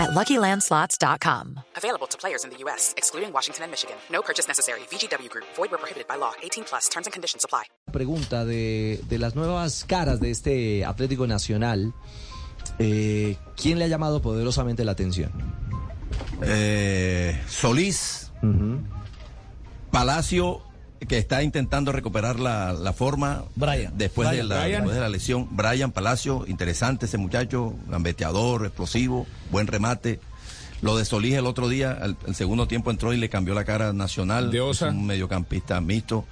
[0.00, 1.60] at LuckyLandSlots.com.
[1.76, 3.96] Available to players in the U.S., excluding Washington and Michigan.
[4.10, 4.80] No purchase necessary.
[4.90, 5.44] VGW Group.
[5.56, 6.32] Void where prohibited by law.
[6.42, 6.88] 18 plus.
[6.88, 7.64] Terms and conditions apply.
[7.92, 11.92] Pregunta de, de las nuevas caras de este Atlético Nacional.
[12.78, 15.32] eh, ¿Quién le ha llamado poderosamente la atención?
[16.42, 18.30] Eh, Solís,
[19.90, 20.62] Palacio,
[21.08, 23.92] que está intentando recuperar la, la forma Brian.
[23.96, 24.80] Después, Brian, de la, Brian.
[24.80, 25.48] después de la lesión.
[25.50, 30.20] Brian Palacio, interesante ese muchacho, gambeteador, explosivo, buen remate.
[30.82, 33.64] Lo de Solís el otro día, el, el segundo tiempo entró y le cambió la
[33.64, 34.50] cara nacional.
[34.50, 34.88] De Osa.
[34.88, 36.24] Un mediocampista mixto.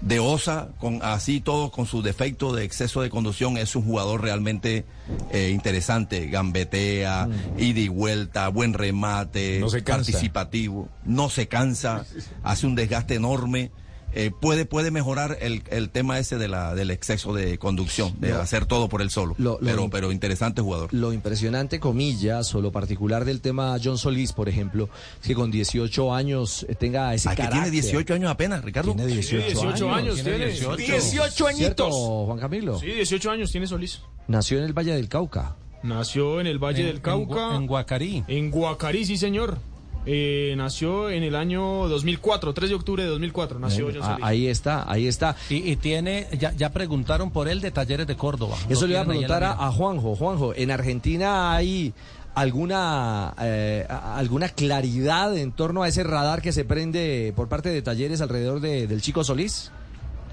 [0.00, 4.20] De Osa, con así todo, con su defecto de exceso de conducción, es un jugador
[4.20, 4.84] realmente
[5.32, 6.26] eh, interesante.
[6.26, 9.60] Gambetea, ida y vuelta, buen remate, Mm.
[9.62, 9.96] No se cansa.
[10.12, 12.04] participativo, no se cansa,
[12.42, 13.70] hace un desgaste enorme.
[14.16, 18.30] Eh, puede, puede mejorar el, el tema ese de la, del exceso de conducción, de
[18.30, 19.34] Lo- hacer todo por él solo.
[19.38, 20.88] lo- lo- pero, pero interesante jugador.
[20.94, 24.88] Lo impresionante, comillas, o lo particular del tema John Solís, por ejemplo,
[25.20, 27.70] es que con 18 años eh, tenga ese Ay, que carácter.
[27.70, 28.94] tiene 18 años apenas, Ricardo.
[28.94, 30.46] Tiene 18, 18 años tiene tiene.
[30.52, 30.76] 18.
[30.76, 31.00] 18
[31.32, 31.94] ¿Cierto, añitos.
[32.26, 32.78] Juan Camilo?
[32.78, 34.00] Sí, 18 años tiene Solís.
[34.28, 35.56] Nació en el Valle del Cauca.
[35.82, 37.50] Nació en el Valle En- del Cauca.
[37.50, 38.24] En, en Guacarí.
[38.28, 39.58] En Guacarí, sí, señor.
[40.06, 43.58] Eh, nació en el año 2004, 3 de octubre de 2004.
[43.58, 44.24] Nació John Ah, Solís.
[44.24, 45.36] ahí está, ahí está.
[45.48, 48.56] Y, y tiene, ya, ya preguntaron por él de Talleres de Córdoba.
[48.68, 50.14] Eso le iba a preguntar a, Juanjo.
[50.16, 51.94] Juanjo, ¿en Argentina hay
[52.34, 57.80] alguna, eh, alguna claridad en torno a ese radar que se prende por parte de
[57.80, 59.70] talleres alrededor de- del chico Solís?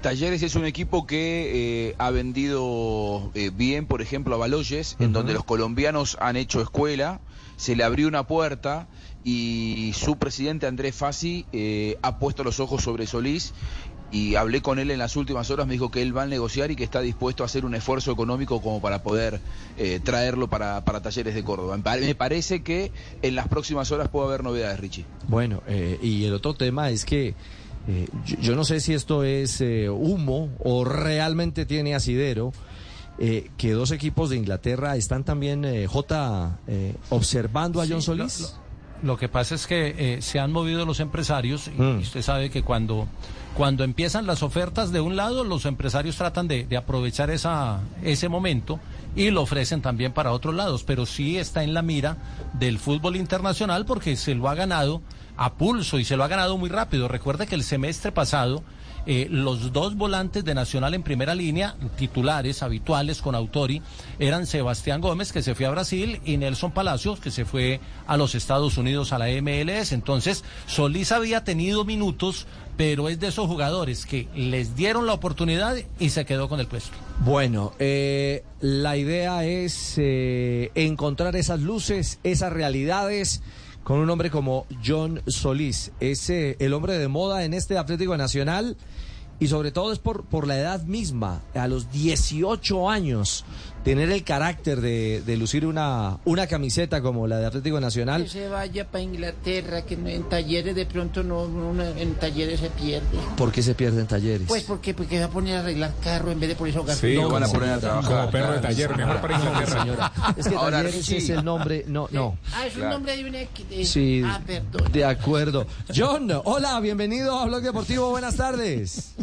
[0.02, 5.12] Talleres es un equipo que eh, ha vendido eh, bien, por ejemplo, a Baloyes, en
[5.12, 7.20] donde los colombianos han hecho escuela,
[7.56, 8.88] se le abrió una puerta
[9.24, 13.52] y su presidente Andrés Fassi eh, ha puesto los ojos sobre Solís
[14.10, 16.70] y hablé con él en las últimas horas, me dijo que él va a negociar
[16.70, 19.40] y que está dispuesto a hacer un esfuerzo económico como para poder
[19.78, 21.76] eh, traerlo para, para Talleres de Córdoba.
[21.78, 25.06] Me pare- me parece que en las próximas horas puede haber novedades, Richie.
[25.28, 27.34] Bueno, eh, y el otro tema es que
[27.88, 32.52] eh, yo, yo no sé si esto es eh, humo o realmente tiene asidero.
[33.18, 37.98] eh, que dos equipos de Inglaterra están también, eh, J, eh, observando a Sí, John
[38.18, 38.54] lo- Solís.
[39.02, 41.98] Lo, que pasa es que eh, se han movido los empresarios y Mm.
[42.00, 43.06] usted sabe que cuando,
[43.56, 48.28] cuando empiezan las ofertas de un lado, los empresarios tratan de, de aprovechar esa, ese
[48.28, 48.78] momento
[49.14, 52.16] y lo ofrecen también para otros lados, pero sí está en la mira
[52.54, 55.02] del fútbol internacional porque se lo ha ganado
[55.36, 57.08] a pulso y se lo ha ganado muy rápido.
[57.08, 58.62] Recuerde que el semestre pasado
[59.06, 63.82] eh, los dos volantes de Nacional en primera línea, titulares habituales con Autori,
[64.18, 68.16] eran Sebastián Gómez, que se fue a Brasil, y Nelson Palacios, que se fue a
[68.16, 69.92] los Estados Unidos a la MLS.
[69.92, 72.46] Entonces, Solís había tenido minutos,
[72.76, 76.66] pero es de esos jugadores que les dieron la oportunidad y se quedó con el
[76.66, 76.96] puesto.
[77.20, 83.42] Bueno, eh, la idea es eh, encontrar esas luces, esas realidades
[83.84, 85.92] con un hombre como John Solís.
[86.00, 88.76] Es eh, el hombre de moda en este Atlético Nacional
[89.40, 93.44] y sobre todo es por, por la edad misma, a los 18 años,
[93.84, 98.22] tener el carácter de, de lucir una, una camiseta como la de Atlético Nacional.
[98.24, 102.70] Que se vaya para Inglaterra, que en talleres de pronto no, no- en talleres se
[102.70, 103.06] pierde.
[103.36, 104.46] ¿Por qué se pierden talleres?
[104.46, 106.96] Pues porque, porque va a poner a arreglar carro en vez de ponerse a jugar
[106.96, 108.10] Sí, van a poner a trabajar.
[108.20, 108.68] Como perro de claro.
[108.68, 109.66] taller, mejor para Inglaterra.
[109.82, 111.16] Señora, es que Ahora talleres sí.
[111.16, 112.36] es el nombre, no, no.
[112.54, 112.94] Ah, es un Claro.
[112.94, 113.38] nombre de una...
[113.38, 114.92] de- Sí, Ah, perdón.
[114.92, 115.66] de acuerdo.
[115.94, 119.14] John, hola, bienvenido a Blog Deportivo, buenas tardes.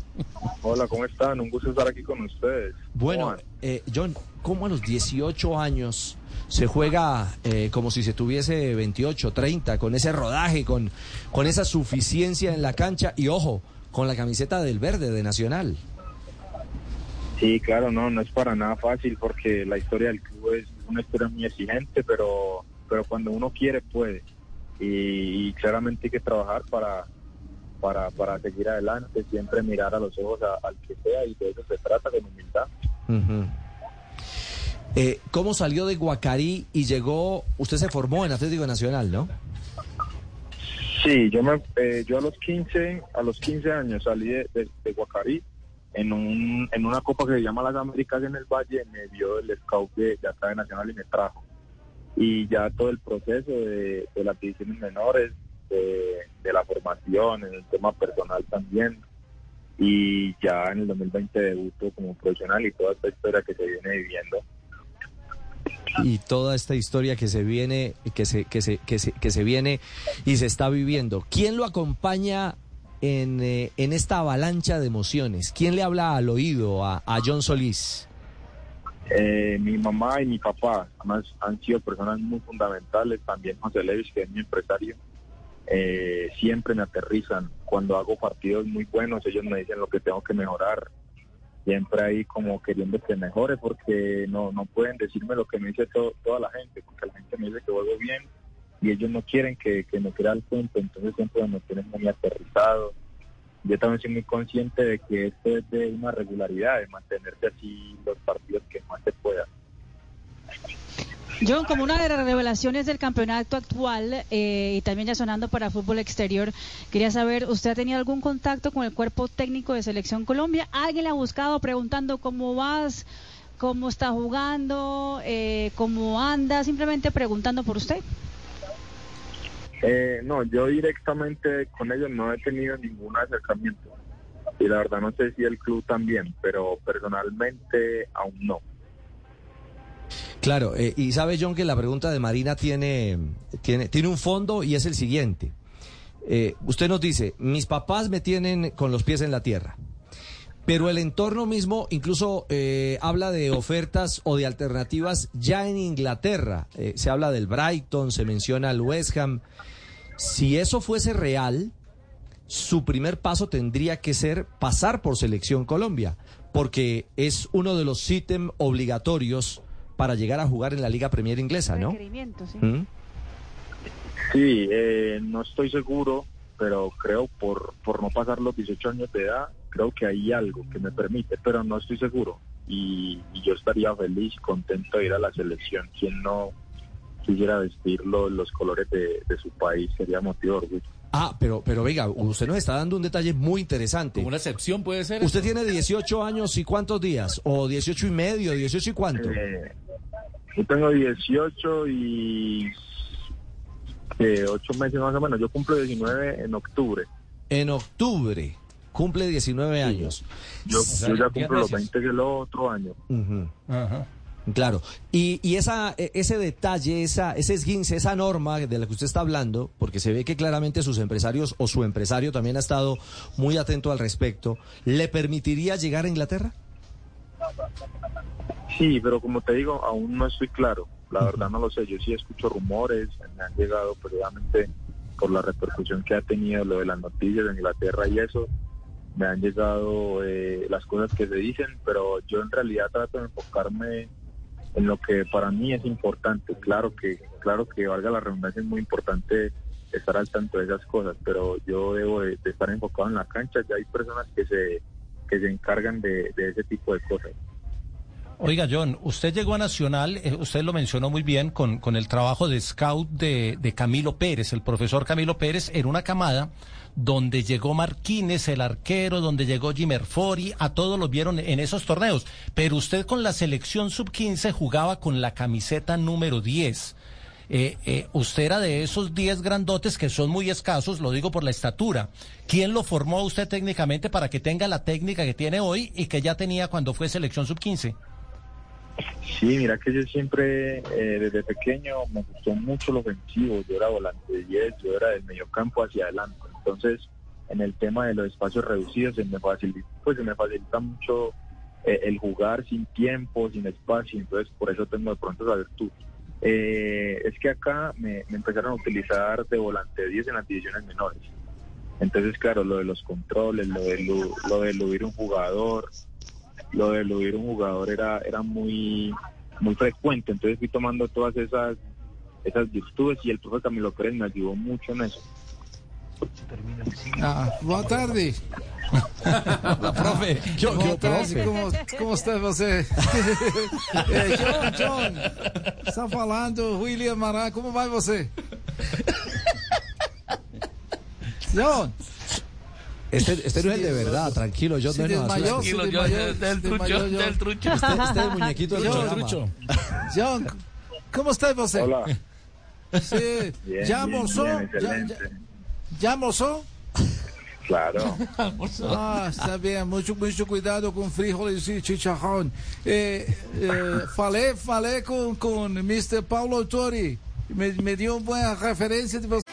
[0.61, 1.39] Hola, ¿cómo están?
[1.39, 2.75] Un gusto estar aquí con ustedes.
[2.93, 3.45] Bueno, ¿Cómo van?
[3.61, 9.31] Eh, John, ¿cómo a los 18 años se juega eh, como si se tuviese 28,
[9.31, 10.91] 30, con ese rodaje, con,
[11.31, 13.61] con esa suficiencia en la cancha y ojo,
[13.91, 15.77] con la camiseta del verde de Nacional?
[17.39, 21.01] Sí, claro, no, no es para nada fácil porque la historia del club es una
[21.01, 24.23] historia muy exigente, pero, pero cuando uno quiere puede.
[24.79, 27.05] Y, claramente hay que trabajar para,
[27.79, 31.63] para, para seguir adelante, siempre mirar a los ojos al que sea y de eso
[31.67, 32.67] se trata, con humildad.
[34.95, 39.27] Eh, ¿Cómo salió de Guacarí y llegó, usted se formó en Atlético Nacional, ¿no?
[41.03, 44.93] Sí, yo me, eh, yo a los 15, a los 15 años salí de, de,
[44.93, 45.41] Guacarí
[45.93, 49.39] en un, en una copa que se llama las Américas en el Valle, me dio
[49.39, 51.43] el scout de, de acá de Nacional y me trajo.
[52.15, 55.31] Y ya todo el proceso de, las divisiones menores,
[55.69, 58.99] de la formación, en el tema personal también,
[59.79, 63.97] y ya en el 2020 debuto como profesional y toda esta historia que se viene
[63.97, 64.37] viviendo.
[66.03, 69.43] y toda esta historia que se viene que se que se que se, que se
[69.43, 69.79] viene
[70.25, 71.23] y se está viviendo.
[71.29, 72.55] ¿Quién lo acompaña
[73.01, 75.53] en, eh, en esta avalancha de emociones?
[75.53, 78.09] ¿Quién le habla al oído a, a John Solís?
[79.09, 84.11] Eh, mi mamá y mi papá además han sido personas muy fundamentales, también José Levis,
[84.13, 84.95] que es mi empresario,
[85.69, 87.49] eh, siempre me aterrizan.
[87.65, 90.89] Cuando hago partidos muy buenos, ellos me dicen lo que tengo que mejorar.
[91.63, 95.85] Siempre ahí como queriendo que mejore, porque no, no pueden decirme lo que me dice
[95.87, 98.23] to- toda la gente, porque la gente me dice que juego bien
[98.81, 102.07] y ellos no quieren que, que me crea el punto, entonces siempre me tienen muy
[102.07, 102.93] aterrizado.
[103.63, 107.95] Yo también soy muy consciente de que esto es de una regularidad, de mantenerse así
[108.05, 109.45] los partidos que más se pueda.
[111.47, 115.69] John, como una de las revelaciones del campeonato actual eh, y también ya sonando para
[115.69, 116.51] fútbol exterior,
[116.91, 120.67] quería saber, ¿usted ha tenido algún contacto con el cuerpo técnico de Selección Colombia?
[120.73, 123.05] ¿Alguien le ha buscado preguntando cómo vas,
[123.57, 126.65] cómo está jugando, eh, cómo anda?
[126.65, 128.01] Simplemente preguntando por usted.
[129.81, 133.89] Eh, no, yo directamente con ellos no he tenido ningún acercamiento.
[134.59, 138.59] Y la verdad no sé si el club también, pero personalmente aún no.
[140.49, 143.19] Claro, eh, y sabe John que la pregunta de Marina tiene,
[143.61, 145.51] tiene, tiene un fondo y es el siguiente.
[146.27, 149.77] Eh, usted nos dice, mis papás me tienen con los pies en la tierra,
[150.65, 156.67] pero el entorno mismo incluso eh, habla de ofertas o de alternativas ya en Inglaterra.
[156.95, 159.41] Se habla del Brighton, se menciona el West Ham.
[160.17, 161.73] Si eso fuese real,
[162.47, 166.17] su primer paso tendría que ser pasar por Selección Colombia,
[166.51, 169.61] porque es uno de los ítems obligatorios
[169.99, 171.91] para llegar a jugar en la Liga Premier inglesa, ¿no?
[172.47, 172.57] Sí.
[172.57, 172.85] ¿Mm?
[174.31, 176.25] Sí, eh, no estoy seguro,
[176.57, 180.65] pero creo por, por no pasar los 18 años de edad, creo que hay algo
[180.71, 182.39] que me permite, pero no estoy seguro.
[182.65, 185.89] Y, y yo estaría feliz contento de ir a la selección.
[185.99, 186.51] Quien no
[187.25, 190.89] quisiera vestir lo- los colores de, de su país sería motivo de orgullo.
[191.11, 194.19] Ah, pero, pero venga, usted nos está dando un detalle muy interesante.
[194.19, 195.23] Como una excepción puede ser.
[195.23, 195.53] Usted esto?
[195.53, 197.41] tiene 18 años y cuántos días?
[197.43, 199.31] ¿O 18 y medio, 18 y cuánto?
[199.31, 199.75] Eh,
[200.55, 202.71] yo tengo 18 y
[204.19, 205.39] eh, 8 meses más o menos.
[205.39, 207.03] Yo cumplo 19 en octubre.
[207.49, 208.55] En octubre,
[208.91, 210.23] cumple 19 años.
[210.65, 211.91] Yo, yo ya cumplo los meses.
[211.91, 212.93] 20 del otro año.
[213.67, 214.05] Ajá.
[214.53, 214.81] Claro,
[215.11, 219.05] y, y esa, e- ese detalle, esa, ese esguince, esa norma de la que usted
[219.05, 222.97] está hablando, porque se ve que claramente sus empresarios o su empresario también ha estado
[223.37, 226.51] muy atento al respecto, ¿le permitiría llegar a Inglaterra?
[228.77, 230.87] Sí, pero como te digo, aún no estoy claro.
[231.11, 231.85] La verdad no lo sé.
[231.85, 234.69] Yo sí escucho rumores, me han llegado periódicamente
[235.17, 238.47] por la repercusión que ha tenido lo de las noticias de Inglaterra y eso.
[239.15, 243.25] Me han llegado eh, las cosas que se dicen, pero yo en realidad trato de
[243.25, 244.09] enfocarme
[244.75, 246.55] en lo que para mí es importante.
[246.59, 249.51] Claro que, claro que valga la redundancia, es muy importante
[249.91, 253.61] estar al tanto de esas cosas, pero yo debo de, estar enfocado en la cancha.
[253.67, 254.81] Ya hay personas que se
[255.27, 257.31] que se encargan de ese tipo de cosas.
[258.41, 262.07] Oiga, John, usted llegó a Nacional, eh, usted lo mencionó muy bien, con, con el
[262.07, 266.49] trabajo de scout de, de Camilo Pérez, el profesor Camilo Pérez, en una camada
[266.95, 271.85] donde llegó Marquínez, el arquero, donde llegó Jimmer Fori, a todos los vieron en esos
[271.85, 272.25] torneos.
[272.53, 276.95] Pero usted con la selección sub-15 jugaba con la camiseta número 10.
[277.49, 281.43] Eh, eh, usted era de esos 10 grandotes que son muy escasos, lo digo por
[281.43, 282.09] la estatura.
[282.47, 286.05] ¿Quién lo formó a usted técnicamente para que tenga la técnica que tiene hoy y
[286.05, 287.95] que ya tenía cuando fue selección sub-15?
[289.39, 293.61] Sí, mira que yo siempre, eh, desde pequeño, me gustó mucho lo ofensivo.
[293.67, 296.39] Yo era volante de 10, yo era del mediocampo hacia adelante.
[296.57, 297.07] Entonces,
[297.49, 301.33] en el tema de los espacios reducidos, se me facilita, pues se me facilita mucho
[301.83, 304.19] eh, el jugar sin tiempo, sin espacio.
[304.19, 305.91] Entonces, por eso tengo de pronto esa virtud.
[306.41, 310.83] Eh, es que acá me, empezaron a utilizar de volante de 10 en las divisiones
[310.85, 311.21] menores.
[311.99, 315.89] Entonces, claro, lo de los controles, lo de, lu- lo de eludir un jugador,
[316.71, 319.13] lo de eludir un jugador era era muy
[319.59, 321.77] muy frecuente entonces fui tomando todas esas
[322.43, 325.21] esas virtudes y el profe Camilo Pérez me ayudó mucho en eso
[327.21, 328.35] Ah, boa tarde.
[329.95, 331.43] profe, yo, Boa yo, profe.
[331.45, 332.85] como, como está você?
[334.11, 335.13] É, John, John,
[335.87, 338.29] está falando William Mará, como vai você?
[341.53, 341.93] John,
[343.11, 346.33] Este, este no es el de verdad, tranquilo, yo se no desmayó, Tranquilo, yo, desmayó,
[346.35, 347.73] del se trucho, del trucho.
[347.73, 349.49] Este, este es el muñequito del Yo, trucho.
[350.15, 350.47] John,
[351.11, 351.81] como está você?
[351.81, 352.05] hola
[353.01, 353.51] Sí.
[353.65, 354.45] bien, ¿Ya almorzó?
[354.45, 355.17] ¿Ya, ya,
[355.99, 356.63] ya almorzó?
[357.67, 358.17] Claro.
[358.83, 362.51] Ah, está bien, mucho, mucho cuidado con frijoles y chicharrón.
[362.83, 366.23] Eh, eh, falé, falé con, con Mr.
[366.23, 367.17] Paulo Tori.
[367.49, 369.43] Me, me dio una buena referencia de você.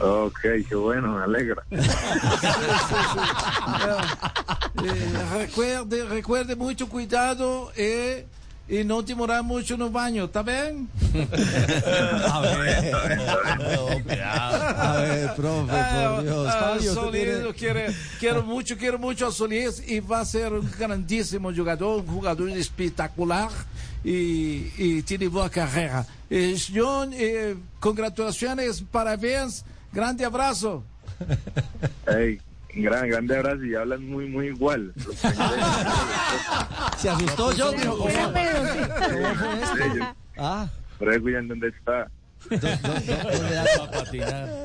[0.00, 1.62] Ok, qué bueno, me alegra.
[4.82, 8.26] Eh, recuerde, recuerde mucho cuidado eh,
[8.70, 10.88] y no demorar mucho en el baño, ¿está bien?
[12.32, 12.94] A ver,
[14.24, 16.48] a ver, profe, por Dios.
[16.48, 17.26] Ah, Fabio, Solís,
[17.58, 17.80] quiero,
[18.20, 22.50] quiero mucho, quiero mucho a Solís y va a ser un grandísimo jugador, un jugador
[22.50, 23.50] espectacular
[24.04, 26.06] y, y tiene buena carrera.
[26.28, 30.84] Eh, John, eh, congratulaciones, parabéns, grande abrazo.
[32.06, 32.40] Hey,
[32.74, 34.92] gran, grande abrazo y hablan muy, muy igual.
[36.98, 37.72] ¿Se asustó yo?
[37.72, 38.10] dijo, ¿cómo?
[38.10, 38.16] Sí,
[39.98, 42.08] yo- Ah, Por ahí, William, ¿dónde está?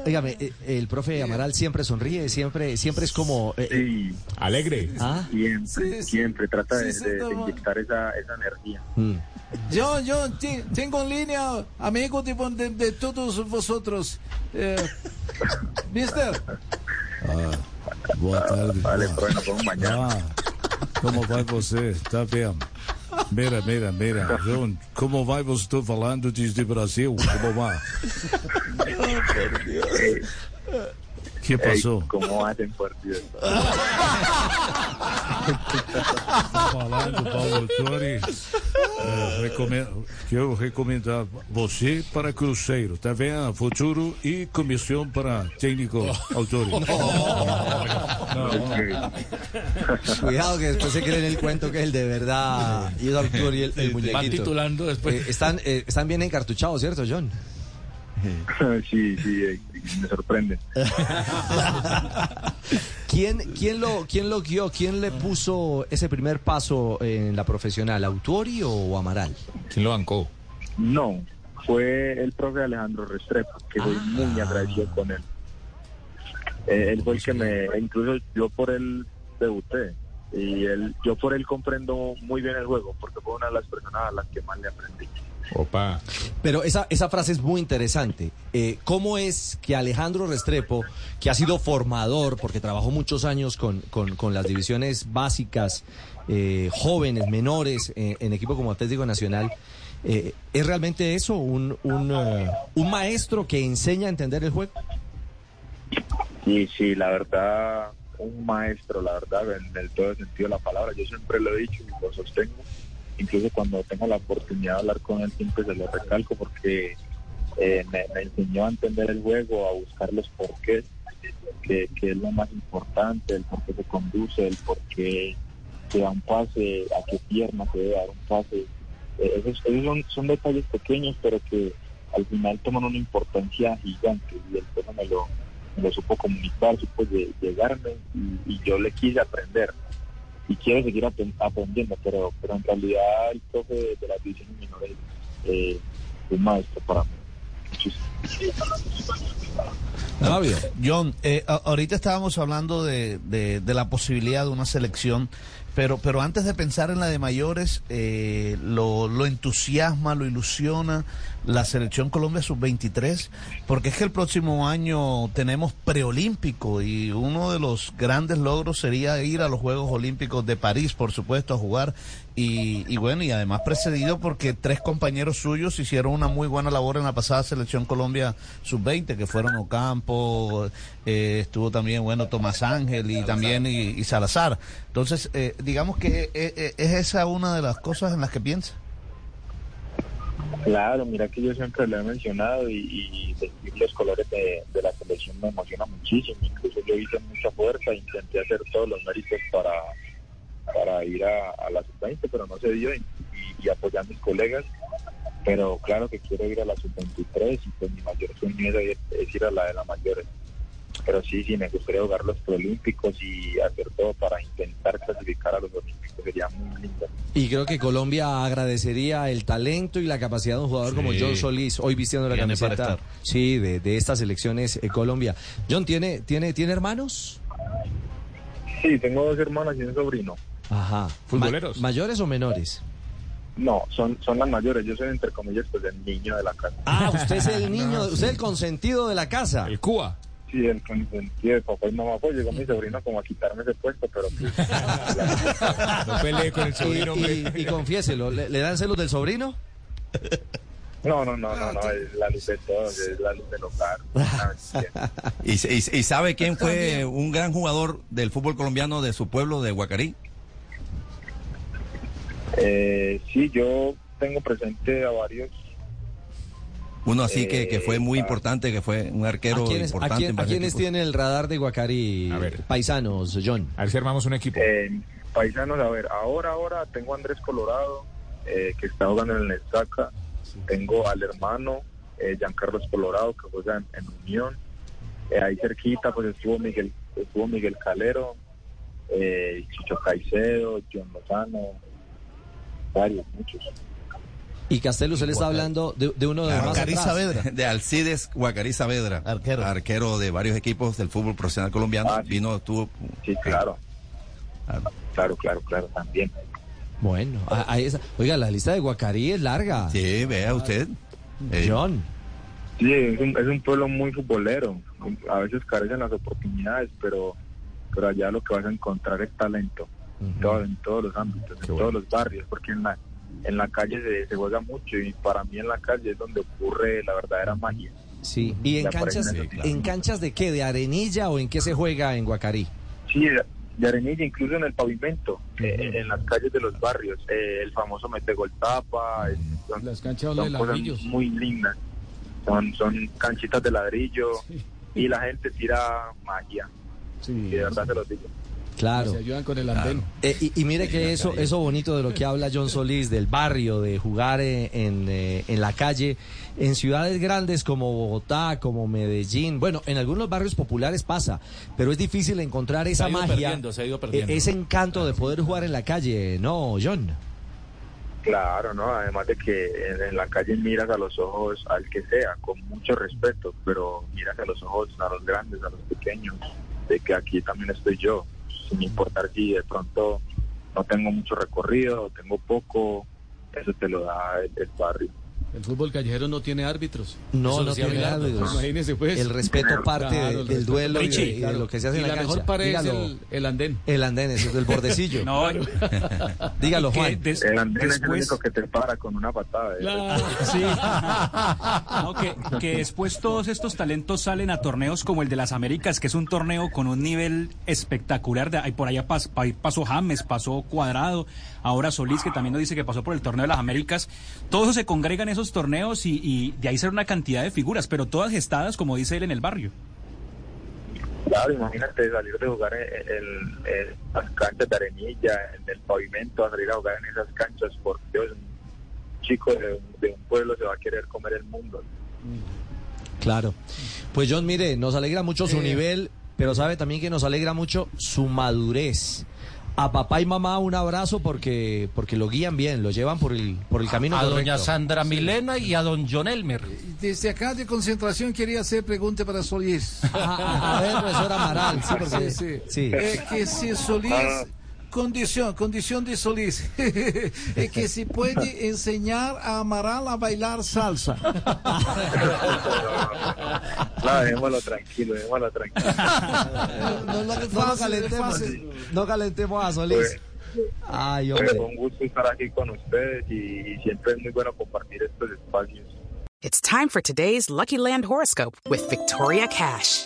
[0.05, 3.53] dígame, eh, el profe Amaral siempre sonríe, siempre, siempre es como...
[3.57, 4.89] eh, Sí, Alegre.
[4.99, 6.03] ah, siempre, Sí, sí.
[6.03, 8.81] siempre trata de, Sí, de- de inyectar esa, esa energía.
[8.95, 9.13] mm.
[9.73, 14.19] John, John, ti- tengo en línea amigos de, de, de todos vosotros.
[14.53, 14.75] Eh,
[15.93, 16.41] Mister,
[18.17, 18.79] Boa tarde.
[18.79, 20.07] Vale, bueno, vemos mañana.
[20.09, 20.21] Ah,
[21.01, 21.95] como vai você?
[22.09, 22.55] Tá bem?
[23.31, 24.37] Mira, mira, mira.
[24.43, 25.63] João, como vai você?
[25.63, 27.15] Estou falando desde Brasil.
[27.15, 27.79] Como vai?
[31.45, 32.03] que Ey, passou?
[32.07, 32.91] ¿Cómo hacen por
[35.45, 35.57] Dios?
[36.71, 38.19] Falando, Paulo Tori.
[39.05, 42.97] É, recomendo, quero recomendar você para Cruzeiro.
[42.97, 43.53] Tá vendo?
[43.53, 46.67] Futuro e comissão para técnico autor.
[50.19, 52.91] Cuidado que después se creen el cuento que es el de verdad.
[52.99, 54.17] Y el Arturo y el, el muñequito.
[54.17, 55.15] Van titulando después.
[55.15, 57.29] Eh, están, eh, están bien encartuchados, ¿cierto, John?
[58.89, 59.59] sí, sí, eh,
[60.01, 60.57] me sorprende.
[63.15, 64.69] ¿Quién, quién, lo, ¿Quién lo guió?
[64.69, 68.03] ¿Quién le puso ese primer paso en la profesional?
[68.03, 69.33] ¿Autori o Amaral?
[69.69, 70.27] ¿Quién lo bancó?
[70.77, 71.23] No,
[71.65, 75.21] fue el profe Alejandro Restrepo, que soy muy agradecido con él.
[76.67, 79.07] Eh, él fue el que me, incluso yo por él
[79.39, 79.95] debuté.
[80.33, 83.65] Y él, yo por él comprendo muy bien el juego, porque fue una de las
[83.67, 85.07] personas a las que más le aprendí.
[85.51, 86.01] Opa.
[86.41, 88.31] Pero esa, esa frase es muy interesante.
[88.53, 90.85] Eh, ¿Cómo es que Alejandro Restrepo,
[91.19, 95.83] que ha sido formador, porque trabajó muchos años con, con- con las divisiones básicas,
[96.27, 99.51] eh, jóvenes, menores, eh, en equipo como Atlético Nacional,
[100.03, 101.35] eh, ¿es realmente eso?
[101.37, 104.71] ¿Un, un, eh, ¿Un maestro que enseña a entender el juego?
[106.45, 110.93] Y sí, la verdad, un maestro, la verdad, en el todo sentido de la palabra.
[110.97, 112.53] Yo siempre lo he dicho y lo sostengo.
[113.17, 116.95] Incluso cuando tengo la oportunidad de hablar con él, siempre se lo recalco porque
[117.57, 120.83] eh, me, enseñó a entender el juego, a buscar los porqués,
[121.63, 125.35] que, que es lo más importante, el por qué se conduce, el por qué
[125.91, 128.65] se da un pase, a qué pierna se debe dar un pase.
[129.17, 131.73] Eh, esos esos son, son detalles pequeños, pero que
[132.15, 135.27] al final toman una importancia gigante y el tema me lo,
[135.75, 139.73] me lo supo comunicar, supo lle- llegarme y yo le quise aprender
[140.47, 141.05] y quiero seguir
[141.39, 144.91] aprendiendo, pero, pero en realidad el profe de, de las divisiones menores
[145.45, 145.79] eh,
[146.29, 147.09] es un maestro para mí.
[150.19, 150.57] Fabio.
[150.83, 155.29] John, eh, a- ahorita estábamos hablando de, de- de la posibilidad de una selección,
[155.75, 161.05] pero, pero antes de pensar en la de mayores, eh, lo, lo entusiasma, lo ilusiona
[161.45, 163.29] la selección Colombia sub-23,
[163.67, 169.21] porque es que el próximo año tenemos preolímpico y uno de los grandes logros sería
[169.23, 171.93] ir a los Juegos Olímpicos de París, por supuesto, a jugar.
[172.37, 176.97] Y, y bueno, y además precedido porque tres compañeros suyos hicieron una muy buena labor
[176.97, 180.69] en la pasada selección Colombia sub-20, que fueron Ocampo,
[181.05, 184.59] eh, estuvo también, bueno, Tomás Ángel y también y, Salazar.
[184.87, 188.39] Entonces, eh, digamos que eh, eh, es esa una de las cosas en las que
[188.39, 188.73] piensa.
[190.63, 193.35] Claro, mira que yo siempre lo he mencionado y, y
[193.79, 196.37] los colores de, la selección me emociona muchísimo.
[196.41, 199.71] Incluso yo hice mucha fuerza, intenté hacer todos los méritos para,
[200.73, 203.03] para ir a, a la sub-20, pero no se dio y,
[203.61, 204.65] y, apoyar a mis colegas.
[205.43, 209.43] Pero claro que quiero ir a la sub-23 y pues mi mayor sueño es ir
[209.43, 210.25] a la de las mayores.
[211.05, 215.59] Pero sí, sí, me gustaría jugar los preolímpicos y hacer todo para intentar clasificar a
[215.59, 217.05] los olímpicos, sería muy lindo.
[217.33, 221.11] Y creo que Colombia agradecería el talento y la capacidad de un jugador como.
[221.19, 222.99] John Solís, hoy vistiendo la camiseta estar.
[223.23, 225.35] sí, de, de estas elecciones eh, Colombia.
[225.69, 227.41] John, ¿tiene, tiene, ¿tiene hermanos?
[228.81, 230.35] Sí, tengo dos hermanas y un sobrino.
[230.69, 231.07] Ajá.
[231.27, 231.77] ¿Futboleros?
[231.77, 232.81] Ma- ¿Mayores o menores?
[233.57, 236.75] No, son, son las mayores, yo soy entre comillas pues el niño de la casa.
[236.85, 239.67] Ah, usted es el niño, usted es el consentido de la casa.
[239.67, 240.17] El Cuba.
[240.55, 243.73] Sí, el consentido de papá y mamá, pues llegó mi sobrino como a quitarme ese
[243.73, 244.53] puesto, pero pues,
[246.07, 249.53] No peleé con el Y, sobrino, y- y confiéselo, ¿le, le dan celos del sobrino?
[251.03, 253.97] no, no, no, no, no, es la luz de todos, es la luz del hogar.
[255.43, 259.61] ¿Y, y- y sabe quién fue un gran jugador del fútbol colombiano de su pueblo,
[259.61, 260.15] de Guacarí?
[262.57, 265.49] Eh, sí, yo tengo presente a varios.
[267.05, 269.95] Uno así que, que fue muy Eh, importante, que fue un ¿A arquero quiénes, a
[269.95, 270.15] importante.
[270.25, 272.63] quién- en a quiénes tiene el radar de Guacari A ver.
[272.63, 273.67] paisanos, John?
[273.77, 274.59] A ver si armamos un equipo.
[274.61, 274.89] Eh,
[275.33, 278.05] paisanos, a ver, ahora, ahora tengo a Andrés Colorado,
[278.47, 280.09] eh, que está jugando en el Nezaca.
[280.67, 281.81] Tengo al hermano,
[282.17, 284.57] eh, Giancarlos Colorado, que juega en, en Unión.
[285.29, 288.35] Eh, ahí cerquita, pues estuvo Miguel, estuvo Miguel Calero,
[289.09, 291.71] eh, Chicho Caicedo, John Lozano,
[292.93, 293.61] varios, muchos.
[294.67, 297.03] Y Castelo, usted le está hablando de, de uno de más atrás.
[297.03, 297.43] Saavedra.
[297.51, 299.63] De Alcides Guacarí Saavedra, Arquero.
[299.63, 302.09] arquero de varios equipos del fútbol profesional colombiano.
[302.11, 302.29] Ah, sí.
[302.29, 302.89] Vino, tuvo.
[303.23, 303.77] Sí, claro.
[305.13, 306.31] Claro, claro, claro, también.
[307.01, 307.99] Bueno, a- ahí está.
[308.17, 309.89] Oiga, la lista de Guacarí es larga.
[309.91, 310.87] Sí, vea usted.
[311.51, 312.01] Eh, John.
[312.79, 314.81] Sí, es un, es un pueblo muy futbolero.
[315.29, 317.35] A veces carecen las oportunidades, pero,
[317.93, 319.87] pero allá lo que vas a encontrar es talento.
[320.41, 322.97] todo- en todos los ámbitos, en todos los barrios, porque en la,
[323.43, 326.41] en la calle se, se juega mucho y para mí en la calle es donde
[326.41, 327.91] ocurre la verdadera magia.
[328.21, 328.55] Sí.
[328.63, 329.69] ¿Y en canchas, me- Sí, claro.
[329.69, 330.51] en canchas de qué?
[330.51, 332.67] ¿De arenilla o en qué se juega en Guacarí?
[333.11, 337.59] Sí, de- arenilla, incluso en el pavimento, eh, en las calles de los barrios, eh,
[337.61, 339.27] el famoso metegol tapa,
[339.67, 341.01] son, Las canchas son de cosas ladrillos.
[341.03, 341.75] muy lindas,
[342.45, 344.29] son, son canchitas de ladrillo
[344.95, 345.77] y la gente tira
[346.25, 346.67] magia,
[347.21, 347.31] Sí.
[347.33, 348.23] y de verdad se los digo.
[348.77, 349.11] Claro.
[349.11, 350.03] Se ayudan con el andén.
[350.21, 353.25] Eh, y, y mire que eso, eso bonito de lo que habla John Solís, del
[353.25, 356.17] barrio, de jugar en, en, eh, en la calle,
[356.57, 361.39] en ciudades grandes como Bogotá, como Medellín, bueno, en algunos barrios populares pasa,
[361.77, 364.33] pero es difícil encontrar esa ha ido magia, perdiendo, se ha ido perdiendo.
[364.33, 367.11] eh, ese encanto de poder jugar en la calle, ¿no, John?
[368.23, 368.87] Claro, ¿no?
[368.91, 372.59] Además de que en, en la calle miras a los ojos al que sea, con
[372.67, 376.35] mucho respeto, pero miras a los ojos a los grandes, a los pequeños,
[376.89, 378.25] de que aquí también estoy yo,
[378.69, 380.21] sin importar si de pronto
[380.75, 383.07] no tengo mucho recorrido, tengo poco,
[383.53, 385.09] eso te lo da el, el barrio.
[385.53, 387.15] El fútbol callejero no tiene árbitros.
[387.31, 388.51] No, Eso no tiene árbitros.
[388.51, 389.17] Imagínese, pues.
[389.17, 390.71] El respeto parte de- Claro, el del respeto.
[390.73, 392.27] duelo y de, de lo que se hace Y en la, la cancha.
[392.33, 393.77] mejor pared es el, el andén.
[393.87, 395.23] El andén, es el bordecillo.
[395.25, 395.47] No,
[396.59, 397.21] Dígalo, que Juan.
[397.21, 399.75] des- El andén es el después- único que te para con una patada.
[399.79, 400.21] ¿eh?
[400.51, 400.61] Sí.
[402.03, 405.99] No, que, que después todos estos talentos salen a torneos como el de las Américas,
[405.99, 408.49] que es un torneo con un nivel espectacular.
[408.49, 411.27] De, ahí por allá pas- pa- pasó James, pasó Cuadrado,
[411.63, 414.09] ahora Solís, que también nos dice que pasó por el torneo de las Américas.
[414.49, 417.87] Todos se congregan en esos torneos y, y de ahí sale una cantidad de figuras,
[417.87, 419.71] pero todas gestadas, como dice él, en el barrio.
[421.27, 426.45] Claro, imagínate salir de jugar en, en- en las canchas de arenilla, en el pavimento,
[426.45, 430.19] a salir a jugar en esas canchas, por Dios, un chico de, un- de un
[430.29, 431.83] pueblo se va a querer comer el mundo.
[433.19, 433.53] Claro.
[434.13, 437.89] Pues John, mire, nos alegra mucho su nivel, pero sabe también que nos alegra mucho
[437.97, 439.25] su madurez.
[439.77, 443.57] A papá y mamá un abrazo porque porque lo guían bien, lo llevan por el
[443.69, 444.37] por el camino a correcto.
[444.39, 446.61] doña Sandra Milena y a don John Elmer.
[447.01, 449.99] Desde acá de concentración quería hacer pregunta para Solís.
[450.13, 452.61] A, a ver, profesor Amaral, sí, porque- Sí, sí.
[452.69, 452.91] sí.
[452.93, 454.13] Eh, que si Solís,
[454.95, 461.17] condición, condición de Solís, que si puede enseñar a Amaral a bailar salsa.
[464.05, 465.91] No, dejémoslo tranquilo, dejémoslo tranquilo.
[467.53, 468.41] No, calentemos,
[468.93, 469.97] no calentemos a Solís.
[469.97, 470.21] Pues,
[470.87, 471.59] Ay, Pues, hombre.
[471.59, 475.85] un gusto estar aquí con ustedes y, y siempre es muy bueno compartir estos espacios.
[476.43, 480.05] It's time for today's Lucky Land horoscope with Victoria Cash.